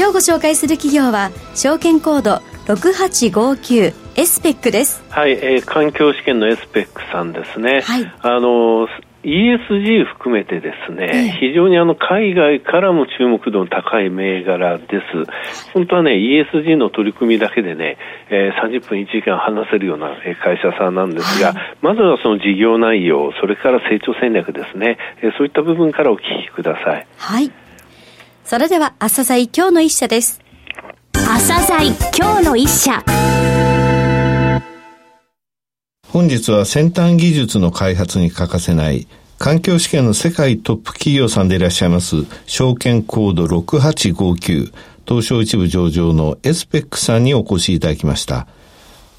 [0.00, 2.36] 今日ご紹介する企業は証券コード
[2.72, 8.88] 6859エスペックですはい、えー、環境試験のエスペックさんですね、はい、あの
[9.22, 15.70] ESG 含めてですね、非常にあの海外からも注目度の高い銘柄です。
[15.74, 17.98] 本当はね、ESG の取り組みだけでね、
[18.30, 27.06] えー、30分1時間話せるような会社さんなんですが、はい、まずはその事業内容、それから成長戦略ですね、えー、そういった部分からお聞きください。
[27.18, 27.52] はい。
[28.50, 30.40] それでは、朝鮮今日の一社です。
[31.12, 33.00] 朝鮮今日の一社。
[36.08, 39.06] 本日は先端技術の開発に欠かせない
[39.38, 44.72] 環境試験の世界トップ企業さんでいらっしゃいます証券コード6859
[45.06, 48.48] 東証一部上場のエスペックさんにお越しいただきました。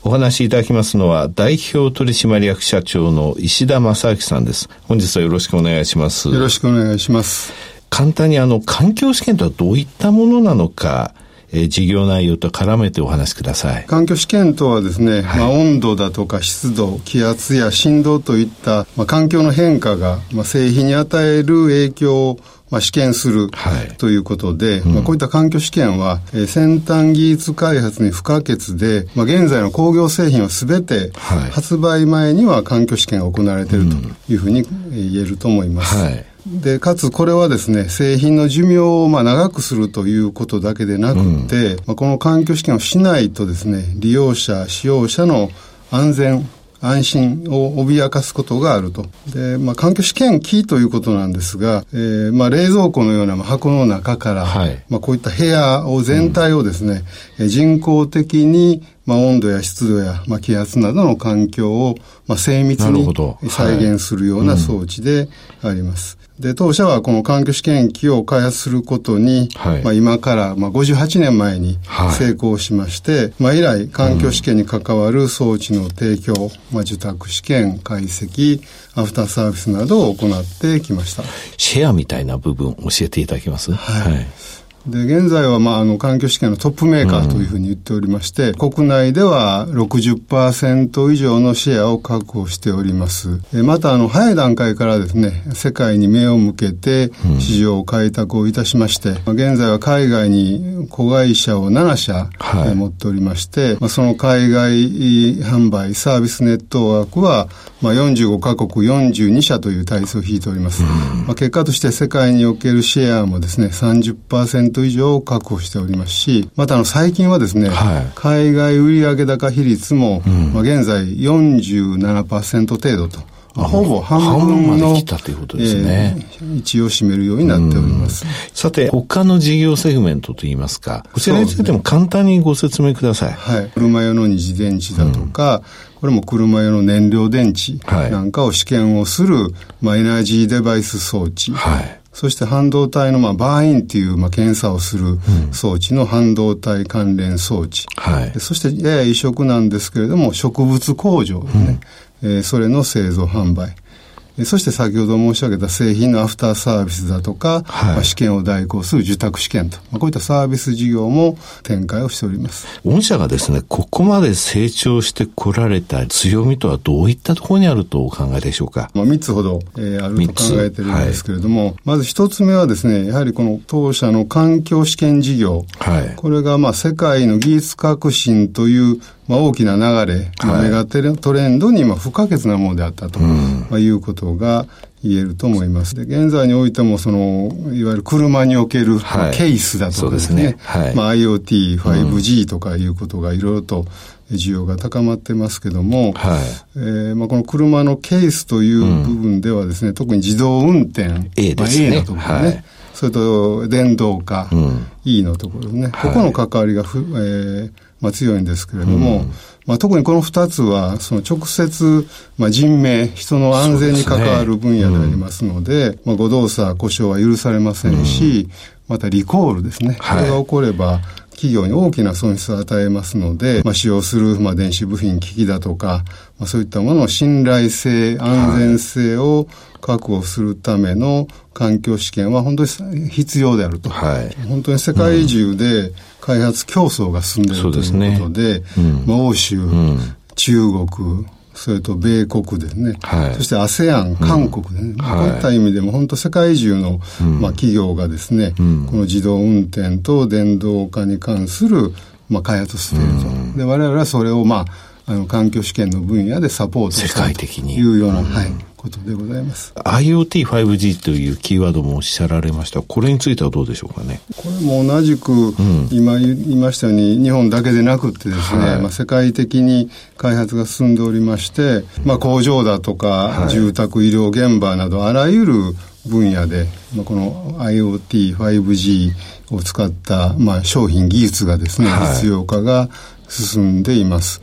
[0.03, 4.67] お話しいただきますのは代表取締役社長の石田正明さんです。
[4.83, 6.27] 本日はよろしくお願いします。
[6.27, 7.70] よろしくお願いします。
[7.92, 11.14] 簡単にあの環境試験とはどういったものなのか、
[11.52, 13.86] えー、事業内容と絡めてお話しください。
[13.86, 22.39] 環境試験とはですね、はい、まあ、温度だとか湿度、気圧や振動といった、まあ、環境の変化が、まあ、製品に与える影響を
[22.72, 31.12] まあ、試験する、はい、ということで、うん、まあ、こういった環境試験は、えー、先端技術開発に不可欠で、まあ、現在の工業製品はすべて、
[31.52, 33.97] 発売前には環境試験が行われていると
[34.31, 35.97] いうふうに言えると思います。
[35.97, 45.50] はいで、かつこれはですね、製品の寿命をまあ長くするということだけでなくて、うん、まあ、この環境試験をしないとですね、利用者、使用者の
[45.92, 46.50] 安全、
[46.81, 49.06] 安心を脅かすことがあると。
[49.28, 57.03] で、まあ、環境試験機ということなんですが、えー、まあ、冷蔵庫のような箱の中から、はい、まあ、こういった部屋を全体をですね、
[57.38, 61.95] うん、人工的に、まあ、温度や湿度や、まあ、気圧などの環境を、
[62.28, 63.13] まあ、精密に
[63.50, 65.28] 再現するような装置で
[65.63, 66.17] あります。
[66.39, 71.78] で、当社はこの環境試験機を開発することに、はい、まあ今からまあ58年前に
[72.17, 78.59] 成功しまして、はい、まあ以来環境試験に関わる装置の提供、うん、まあ受託試験、解析、
[78.95, 81.23] アフターサービスなどを行ってきました。
[81.57, 83.72] シェアみたいな部分教えていただけます？
[83.73, 84.28] はい、はい
[84.88, 93.42] で、現在は、まあ、あの、環境試験のトップメーカーというふうに言っておりまして、うん、国内では60%以上のシェアを確保しております。
[93.64, 104.72] また、あの、早い段階からですね、世界に目を向けて、市場開拓をいたしまして、うん、現在は海外に子会社を7社、はい、持っておりまして、まあ、その海外
[105.42, 107.50] 販売サービスネットワークは、
[107.81, 110.84] まあ、45カ国42社という体制を引いております。
[110.84, 110.90] うん、
[111.28, 123.31] まあ、結果として世界におけるシェアもですね、30%以上確保しておりますし、またあの最近はですね、はい、海外売上高比率も、うん、まあ、現在47%程度と。
[123.53, 128.25] ほぼ半分の、来たということですね、えー、位置を占めるようになっております。
[128.53, 133.33] さて、他の事業セグメントといいますか、こちらについても簡単にご説明ください。
[133.33, 133.71] はい。
[133.73, 135.61] 車用の二次電池だとか、うん、
[135.99, 141.51] これも車用の燃料電池なんかを試験をする、はい、まあ、エナジーデバイス装置。
[141.51, 142.00] はい。
[142.13, 145.19] そして半導体のまあバーインっていうまあ検査をする
[145.51, 147.88] 装置の半導体関連装置。
[147.95, 151.79] はい、そしてやや異色なんですけれども植物工場ね、
[152.21, 153.75] うん、えー、それの製造販売。
[154.46, 162.66] そして先ほど申し上げた製品のアフターサービスだとか、はい、まあ、試験を代行する受託試験と、まあ、こういったサービス事業も展開をしております。
[162.86, 168.90] 御社がですね、ここまで成長してこられた強みとはどういったところにあるとお考えでしょうか？
[168.94, 179.01] まあ、3つほど、えー、あると考えてるんですけれども、はい、まず1つ目はですね、やはりこの当社の環境試験事業、はい、これがまあ世界の技術革新という
[179.31, 179.81] まあ、大きな流
[180.13, 181.01] れ、はい、メガト
[181.31, 184.66] レンドにまあ不可欠なものであったと、まあ、いうことが
[185.01, 185.95] 言えると思います。
[185.95, 190.57] で、現在においても、その、いわゆる車における、はい、ケースだとかですね、すね。
[190.60, 193.86] はい、まあ、IoT、5G とかいうことがいろいろと
[194.33, 196.42] 需要が高まってますけども、はい、
[196.75, 201.04] えー、まあ、この車のケースという部分ではですね、うん、特に自動運転、
[201.38, 201.89] A ですね。
[201.89, 202.63] まあ、A のところね、はい、
[202.94, 209.31] それと電動化、うん、E のところね、ここの関わりがふ、えーまあ、強いんですけれども、うん、
[209.68, 212.07] まあ、特にこの二つは、その直接、
[212.38, 216.00] まあ、人命、人の安全に関わる分野でありますので、でね。
[216.06, 218.48] うん、まあ、誤動作、故障は許されませんし、
[218.89, 219.98] うん、またリコールですね。
[220.00, 221.01] これが起これば、
[221.41, 226.03] 企業に大きな損失を与えますので、まあ、使用する、まあ、電子部品、機器だとか、
[226.38, 229.47] まあ、そういったものの信頼性、安全性を
[229.81, 233.89] 確保するための環境試験は本当に必要であると。
[233.89, 235.91] はい、本当に世界中で
[236.21, 239.99] 開発競争が進んでいる、ということで、でねうん、まあ、欧州、うん、
[240.35, 247.00] 中国、それと米国ですね、はい、そして ASEAN、韓国でね、うん、こういった意味でも本当世界中の、
[247.39, 251.92] まあ、企業がですね、この自動運転と電動化に関する、
[252.30, 253.06] まあ、開発している
[253.53, 253.57] と。
[253.57, 254.65] で、我々はそれを、ま
[255.07, 258.48] あ、あの環境試験の分野でサポートしたいというような、はい、
[258.81, 259.74] ことでございます。
[259.75, 262.81] IoT、5G というキーワードもおっしゃられました。
[262.81, 264.22] これについてはどうでしょうかね？
[264.36, 265.54] これも同じく、
[265.92, 275.54] 今言いましたように、日本だけでなくってですね、はい、まあ、世界的に開発が進んでおりまして、まあ、工場だとか、はい、住宅、医療現場など、あらゆる
[276.07, 279.12] 分野で、まあ、この IoT、5G
[279.51, 282.89] を使った、まあ、商品、技術がですね、実用化が
[283.30, 284.42] 進んでいます。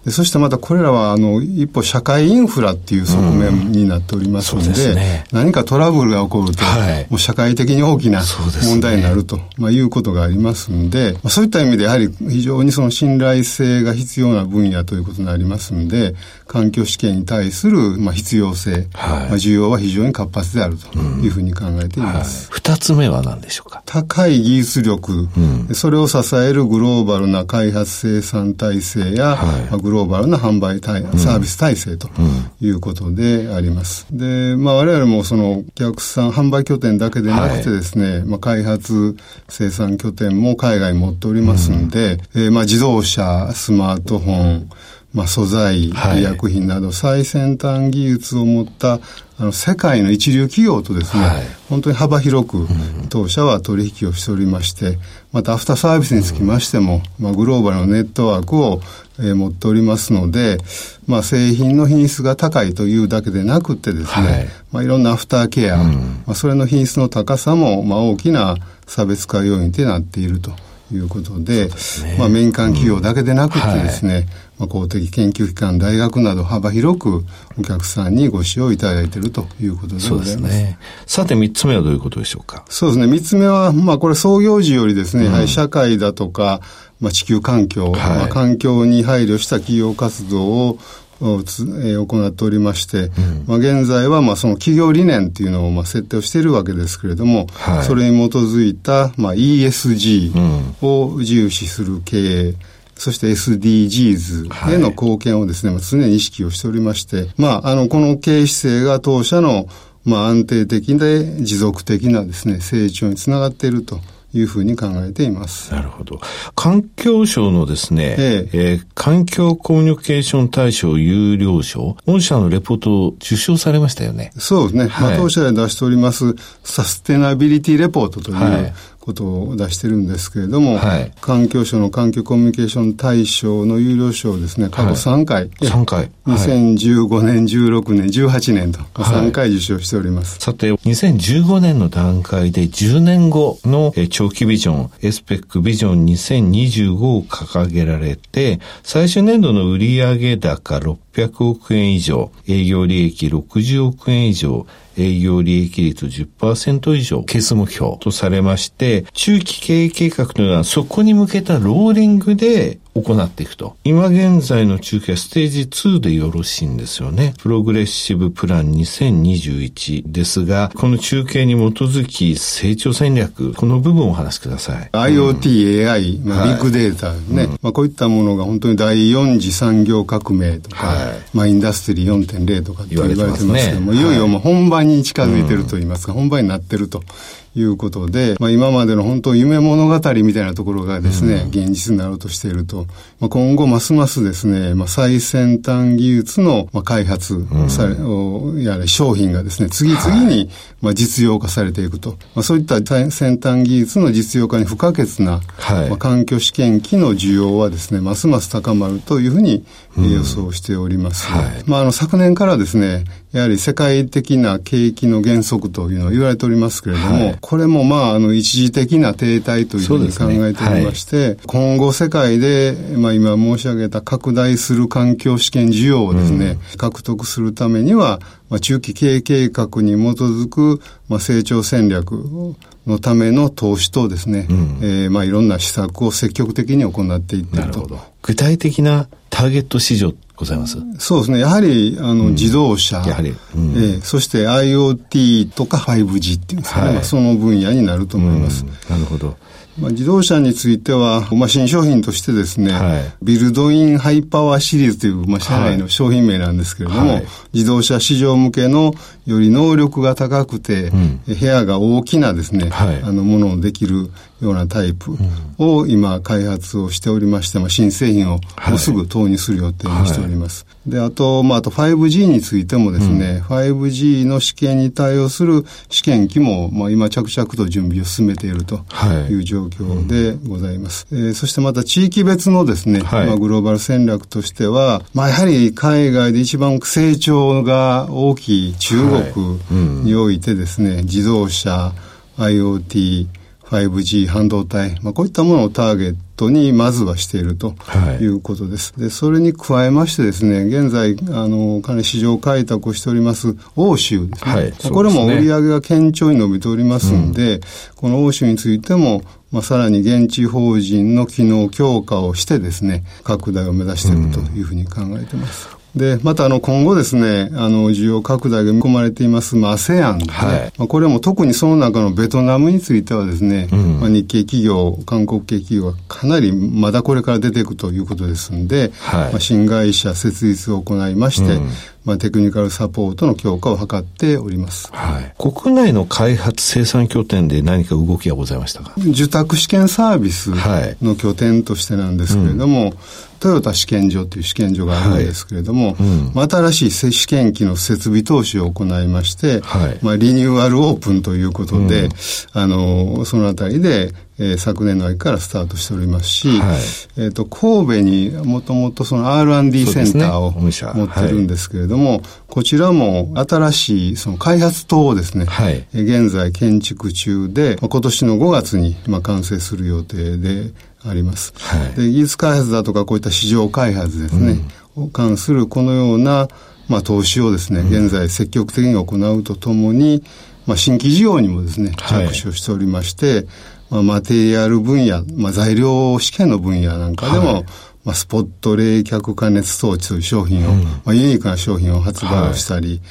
[0.05, 8.21] でそしてまたこれらはあの一歩社会インフラっていう側面になっておりますのでうんでね、何かトラブルが起こると、はい、もう社会的に大きな
[8.63, 16.15] 問題になると、ね、まあ、いうことがありますんで、まあ、そういった意味でやはり非常にその信頼性が必要な分野ということになりますんで、
[16.47, 22.49] 環境試験に対するまあ必要性、はい、まあ、需要は非常に活発であるというふうに考えています。
[22.51, 23.83] 二、はい、つ目は何でしょうか？
[23.85, 32.09] 高い技術力、うん、それを支えるグローバルな開発性生産体制や、はい、グローバルな販売体、サービス体制と
[32.61, 34.07] いうことであります。
[34.09, 39.17] で、まあ我々もそのお客さん、販売拠点だけでなくてですね、はい、まあ開発
[39.49, 44.69] 生産拠点も海外に持っておりますんで、うん、えー、まあ自動車、スマートフォン、
[45.13, 45.93] まあ、素材、医
[46.23, 49.01] 薬品など最先端技術を持った
[49.37, 52.67] あの世界の一流企業とですね、はい、本当に幅広く
[53.09, 54.99] 当社は取引をしておりまして、
[55.33, 58.81] またアフターサービスにつきましても、まあ、グローバルなネットワークを、
[59.21, 60.57] えー、持っておりますので、
[61.07, 64.47] まあ、製品の品質が高いというだけでなくてですね、はい。
[64.71, 65.93] まあ、いろんなアフターケア、うん、
[66.25, 68.57] まあ、それの品質の高さも、まあ、大きな
[68.87, 70.51] 差別化要因となっていると。
[70.93, 74.19] いうことで、でね、まあ、民間企業だけでなくてですね、うん。
[74.19, 74.25] はい。
[74.59, 77.23] まあ、公的研究機関、大学など幅広く
[77.57, 80.53] お客さんにご使用いただいているということでございます。
[80.53, 82.65] ね、さて三つ目はどういうことでしょうか？
[82.67, 83.07] そうですね。
[83.07, 86.59] 三つ目は、まあこれ創業時よりですね、うん、社会だとか、
[87.01, 90.77] まあ、地球環境、はい、まあ、環境に配慮した企業活動を
[91.19, 100.31] 行っておりまして、うん、まあ、現在はまあその企業理念っていうのをまあ設定をしているわけですけれども、はい、それに基づいたまあ ESG
[100.81, 102.55] を重視する経営、うん
[103.01, 109.65] そして SDGs への貢献をですね、はい、常に意識をしておりまして、まあ、あの、この経営姿勢が当社の、
[110.05, 113.99] まあ、安定的で持続的なですね、成長につながっていると
[114.33, 115.73] いうふうに考えています。
[115.73, 116.19] なるほど。
[116.55, 124.31] 環境省のですね、えええー、環境コミュニケーション大賞有料賞、御社のレポートを受賞されましたよね。
[124.37, 124.87] そうですね。
[124.87, 128.73] はい、まあ、当社で出しておりますサステナビリティレポートという、はい
[129.11, 135.43] ことを出してるんですけれども、はい、環境省の環境コミュニケーション大賞の有料賞をですね、過去3回。
[135.43, 136.09] はい、3回。
[136.27, 140.39] 2015年、16年、18年と、3回受賞しております。
[140.39, 154.65] さて、2015年の段階で10年後の長期ビジョン、エスペックビジョン2025を掲げられて、最終年度の売上高600 600億円以上、営業利益60億円以上、
[154.97, 163.77] 営業利益率10%以上、ケース目標とされまして、中期経営計画というのはそこに向けたローリングで行っていくと。
[163.83, 167.33] 今現在の中継はステージ2でよろしいんですよね。
[167.39, 174.89] プログレッシブプラン2021ですが、この中継に基づき成長戦略、この部分をお話しください。
[174.91, 187.03] IoT、うん、AI、まあ、ビッグデータね、はいまあ、こういったものが本当に第4次産業革命とか、はい、まあ、インダストリー4.0とかって言われてますけども、いよいよもう本番に近づいてると言いますか、本番になってると
[187.53, 192.85] いうことで、まあ、今までの本当夢物語みたいなところがですね、うん、現実になろうとしていると、
[193.19, 200.49] まあ、今後ますますですね、まあ、最先端技術の開発され、うん、やれ商品がですね、次々に
[200.81, 209.65] まあ実用化されていくと、まあ、そういった先端技術の実用化に不可欠な、はい、まあ、環境試験機の需要はですね、ますます高まるというふうに
[209.97, 211.27] 予想しております。
[211.29, 228.19] うんはい、まあ、あの昨年からですね、やはり世界的な景気の減速というのは言われておりますけれども、はい、これもまあ、あの、一時的な停滞というふうに考えておりまして、ねはい、今後世界で、まあ今申し上げた拡大する環境試験需要をですね、うん、獲得するためには、
[228.49, 232.11] まあ、中期経営計画に基づく、まあ、成長戦略
[232.85, 237.87] のための投資とですね、うん、えー、まあ、いろんな施策を積極的に行っていっていると。
[238.21, 240.77] 具体的なターゲット市場ございます。
[240.97, 241.39] そうですね。
[241.39, 248.65] やはり、あの、うん、自動車、やはり、うん、えー、そして IoT とか 5G っていうんですかね、はい、まあ、その分野になると思います。
[248.89, 249.37] なるほど。
[249.81, 258.93] まあ、自動車については、まあ、新商品としてですね、はい、ビルドインハイパワーシリーズという、まあ、社内の商品名なんですけれども、はい、自動車市場向けの
[259.25, 265.17] より能力が高くて、うん、部屋が大きなですね、はい、あの、ものをできるようなタイプ
[265.57, 270.67] を今開発をしておりまして、まあ、新製品をもうすぐ投入する予定にしております。
[270.85, 278.83] で、あと、まあ、あと 5G についてもですね、うん、5G の試験に対応する試験機も、まあ、今着々と準備を進めていると
[279.29, 279.33] い。
[279.35, 281.05] う状況でございます。
[281.11, 288.97] はいうん、えー、そしてまた地域別のですね、はい、まあ、グローバル戦略としては、まあ、やはり海外で一番成長が大きい中
[289.33, 291.93] 国においてですね、はいうん、自動車、
[292.37, 293.27] IoT、
[293.65, 297.75] 5G、半導体、まあ、こういったものをターゲットにまずはしていると
[298.19, 298.93] いうことです。
[298.97, 304.51] はい、で、それに加えましてですね、現在、あの、かなり市場開拓をしております欧州ですね。
[304.51, 307.61] はい、これも売り上げが堅調に伸びておりますんで、うん、
[307.95, 309.21] この欧州についても、
[309.51, 315.80] まあ、さらに現地法人の機能強化をしてですね、拡大を目指しているというふうに考えています。
[315.95, 331.69] で、またあの今後ですね、あの需要拡大が見込まれています、まあ、ASEAN ね、はい、まあ、これも特にその中のベトナムについてはですね、うん、まあ、日系企業、韓国系企業はかなりまだこれから出ていくということですんで、はい、まあ、新会社設立を行いまして、うん
[332.03, 334.89] まあ、テクニカルサポートの強化を図っております。
[334.91, 335.33] はい。
[335.37, 338.93] 国内の開発生産拠点で何か動きがございましたか？
[338.97, 340.51] 受託試験サービス
[341.01, 342.97] の拠点としてなんですけれども、はいうん。
[343.39, 345.95] トヨタ試験場という試験場があるんですけれども、はい。
[345.99, 346.31] うん。
[346.33, 352.11] まあ、新しい試験機の設備投資を行いまして、はい、まあ、リニューアルオープンということで、うん、
[352.53, 356.79] あの、そのあたりで、えー、昨年の秋からスタートしておりますし、はい、
[357.17, 370.71] えっ、と、神戸にもともとその R&D センターを、持ってるんですけれども、はい、こちらも新しいその開発棟をですね、はい、現在建築中で、今年の5月にまあ完成する予定で、
[371.03, 371.51] あります。
[371.57, 374.59] はい、で技術開発だとかこういった市場開発ですね、
[374.95, 376.47] うん、を関するこのような、
[376.87, 380.23] まあ、投資をですね、現在積極的に行うとともに、
[380.67, 383.45] まあ、新規事業にもですね、着手をしておりまして、はい、
[383.91, 387.65] まあ、マテリアル分野、まあ、材料試験の分野なんかでも、はい、
[388.03, 393.01] まあ、スポット冷却加熱装置という商品を、うん、まあ、ユニークな商品を発売をしたり、はい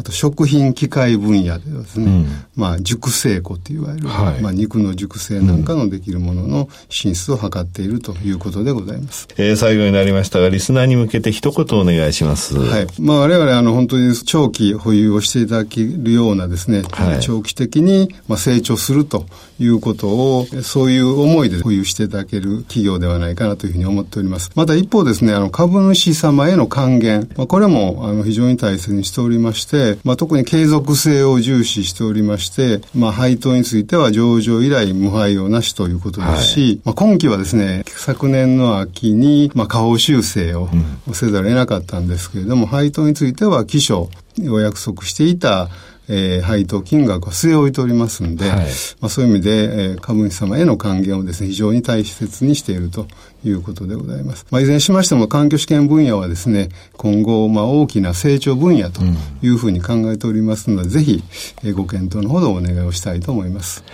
[0.00, 2.26] あと食品機械分野でですね、うん、
[2.56, 9.28] まあ熟成庫といわれる、はい、まあ肉の熟成なんかのできるものの進出を図っているということでございます。
[9.36, 12.58] えー、最後になりましたが、リスナーに向けて一言お願いします。
[12.58, 12.86] はい。
[12.98, 19.26] まあ我々あの本当に長期保有をしていただけるようなですね、はい、長期的にまあ成長すると
[19.58, 24.50] いうことを、そういう思いで保有していただける企業ではないかなというふうに思っております。
[24.54, 40.68] また一方ですね、あの株主様への還元、まあ、これもあの非常に大切にしておりまして、まあ、特に継続性を重視しておりまして、まあ、配当については上場以来無配用なしということですし、はい、まあ、今期はですね、昨年の秋に、まあ、下方修正を
[41.12, 44.08] せざるを得なかったんですけれども、配当については期初
[44.48, 45.68] お約束していた
[46.12, 48.66] えー、配当金額は据え置いておりますんで、はい、
[49.00, 53.06] まあ、そういう意味で、えー、株主様への還元をですね、非常に大切にしていると
[53.44, 54.44] いうことでございます。
[54.50, 59.02] まあ、いずれにしましても、環境試験分野はですね、今後、まあ、大きな成長分野と
[59.40, 61.22] いうふうに考えておりますので、うん、ぜひ、
[61.62, 63.84] えー、ご検討のほどお願いをしたいと思います。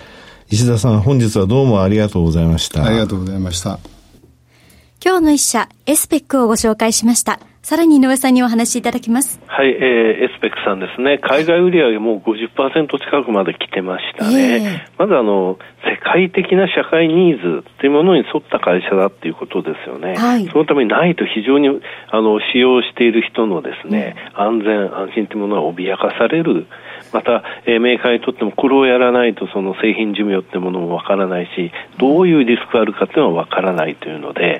[0.49, 2.83] 石田さん、本日はどうもありがとうございました。
[2.83, 3.79] ありがとうございました。
[5.03, 7.39] 今日の一社、エスペックをご紹介しました。
[7.61, 9.41] さらに井上さんにお話しいただきます。
[9.45, 9.77] はい、えー、
[10.25, 11.17] エスペックさんですね。
[11.17, 14.55] 海外売上もう50%近くまで来てましたね。
[14.55, 20.15] えー、まずあの、世界的な社会ニーズっていうものに沿った会社だっていうことですよね。
[20.15, 21.67] はい、そのためにないと非常に
[22.09, 26.67] あの使用している人のですね、安全安心というものが脅かされる。
[27.13, 34.59] また、えー、メーカーにとってもこれをやらないとその製品寿命ってものもわからないし、どういうリスクがあるかっていうのはわからないというので、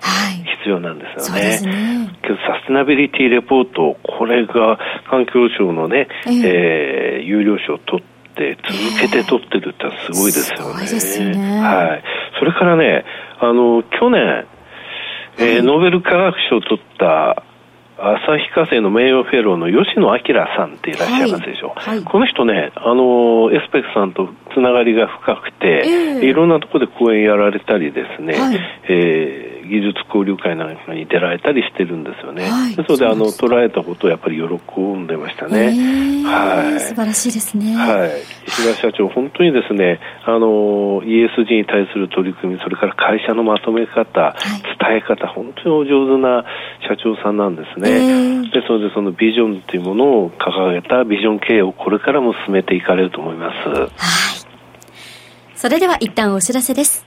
[0.67, 1.61] 必要なんですよね。
[1.61, 2.19] ね。
[2.21, 4.77] けどサステナビリティレポート、これが
[5.09, 8.05] 環境省のね、えー、えー、有料賞を取っ
[8.35, 10.85] て、続けて取ってるってすごいですよね。
[10.85, 11.59] すね。
[11.59, 12.03] はい。
[12.37, 13.03] それからね、
[13.39, 14.45] あの、去年、
[15.39, 17.43] えー、ノーベル化学賞を取った
[17.97, 20.19] 旭化成の名誉フェローの吉野明
[20.55, 21.73] さんっていらっしゃいますでしょ。
[21.75, 21.97] う、はい。
[21.97, 28.59] はい、この人ね、あのエスペクさんとつながりが深くて、えー、いろんなところで講演やられたりですね、はい、
[28.89, 32.49] えー技術交流会なんかに出られたりしてるんですよね。
[32.49, 35.67] はい、それであの捉えたことをやっぱり喜んでましたね。
[36.23, 37.75] はい、素晴らしいですね。
[37.75, 38.09] はい。
[38.47, 46.45] 石田社長、本当にですね、あの、ESG に対する取り組み、それから会社のまとめ方、はい、伝え方、本当にお上手な
[46.87, 48.49] 社長さんなんですね。
[48.51, 53.69] ですので、そのビジョンというものを掲げたビジョン経営をこれからも進めていかれると思います。
[53.69, 53.89] はい。
[55.55, 57.06] それでは一旦お知らせです。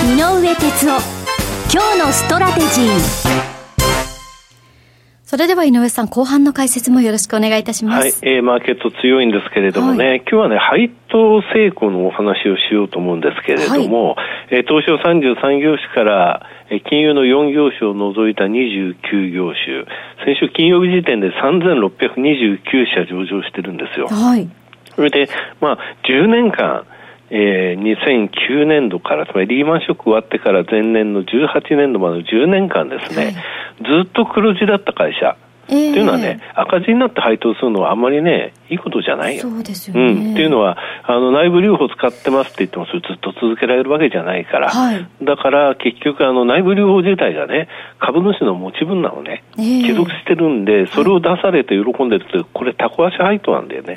[0.00, 1.20] 井上哲夫
[1.70, 3.20] 今日のストラテジー
[5.24, 8.24] それでは井上さん、後半の解説もよろしくお願いいたします。
[8.24, 19.84] はい、えー、マーケット強いんですけれどもね、はい、今日はね、配当成功のお話をしようと思うんですけれども、はい、えー、東証33業種から、えー、金融の4業種を除いた29業種、
[20.24, 24.08] 先週金曜日時点で3629社上場してるんですよ。
[24.08, 24.48] はい。
[24.96, 25.28] それで、
[25.60, 25.78] まあ、
[26.08, 26.86] 10年間、
[27.30, 35.36] えー、2009年度から、つまりリーマンショック終わってから前年の18年度までの10年間ですね、はい、ずっと黒字だった会社。
[35.70, 39.42] っていうのはね、赤字になって配当するのはあんまりね、いいことじゃないよ。
[39.42, 40.02] そうですよね。
[40.02, 40.32] うん。
[40.32, 44.70] っていうのは、あの、内部留保使ってますって言っても、それずっと続けられるわけじゃないから。
[44.70, 45.06] はい。
[45.22, 53.96] だから、結局、あの、内部留保自体がね、株主の持ち分なのね、えー、帰属してるんで、それを出されて喜んでるって、これ、タコ足配当なんだよね。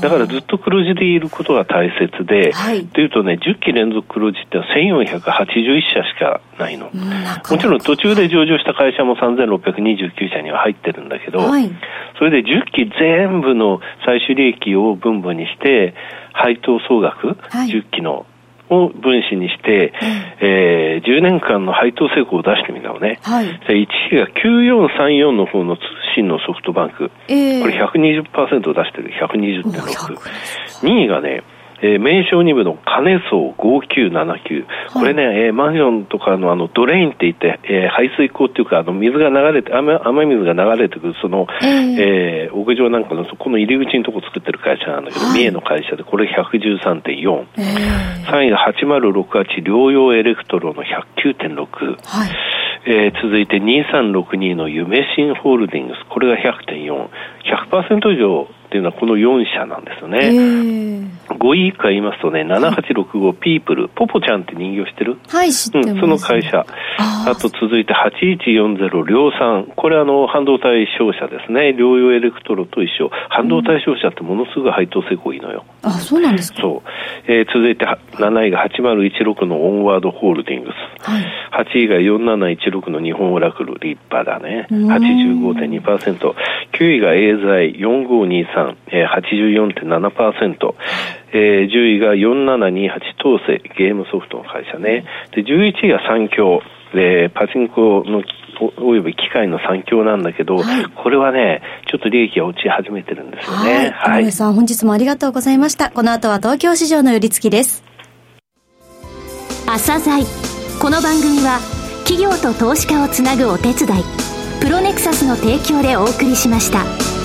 [0.00, 2.86] だからずっと黒字でいることが大切で、はい。
[2.86, 6.90] というとね、10期連続黒字って1481社しかないの。
[6.90, 11.70] もちろん途中で上場した会社も3629社には入ってるんだけど、はい。
[12.18, 15.94] それで10期全部の最終利益を分母にして、
[16.32, 18.26] 配当総額、はい、10期の
[18.70, 19.92] を分子にして、
[20.40, 23.18] えー、10年間の配当成功を出してみたのね。
[23.22, 25.82] はい、1位が9434の方の通
[26.14, 27.10] 信のソフトバンク。
[27.28, 29.12] えー、これ120%出してる。
[29.20, 30.86] 120.6。
[30.86, 31.42] 2位がね、
[31.80, 52.30] えー、名称2部の金層5979、これね、はい、えー、マンションとかのあのドレインって言って、えー、排水溝っていうか、あの水が流れて、雨雨水が流れてくる、その、えー、えー、屋上なんかのそこの入り口のとこ作ってる会社なんだけど、はい、三重の会社で、これ113.4、えー、3位が8068療養エレクトロの109.6、はい、
[52.86, 57.08] えー、続いて2362の夢新ホールディングス、これが100.4、
[57.70, 60.28] 100%以上っていうのはこの4社なんですよね。
[61.28, 65.18] 5位以下言いますとね、7865ピープル、ポポちゃんって人形してる？
[65.28, 66.66] はい、知ってます、うん、その会社。
[66.98, 69.72] あと続いて8140量産。
[69.76, 71.70] これあの、半導体商社ですね。
[71.78, 73.10] 療養エレクトロと一緒。
[73.30, 75.64] 半導体商社ってものすごい配当成功いいのよ。
[75.82, 76.60] あ、そうなんですか？
[76.60, 76.88] そう。
[77.26, 81.08] えー、続いて7位が8016のオンワードホールディングス。
[81.08, 81.24] はい、
[81.74, 84.66] 8位が4716の日本オラクル、立派だね。
[84.70, 86.34] 85.2%。
[86.72, 88.57] 9位がエーザイ4523、
[88.88, 90.74] えー、84.7%。
[91.32, 95.04] えー、10位が4728当世ゲームソフトの会社ね。
[95.32, 96.62] で、11位が三強。
[96.94, 98.22] で、パチンコの
[98.78, 103.90] および機械の産業なんだけど、はい、これはね、ちょっと利益が落ち始めてるんですよね。
[103.94, 104.22] はい。
[104.22, 105.90] はい、さん、本日もありがとうございました。
[105.90, 107.84] この後は東京市場の寄り付きです。
[109.66, 110.24] 朝鮮
[110.80, 111.58] この番組は、
[112.04, 114.02] 企業と投資家をつなぐお手伝い、
[114.62, 117.17] プロネクサスの提供でお送りしました。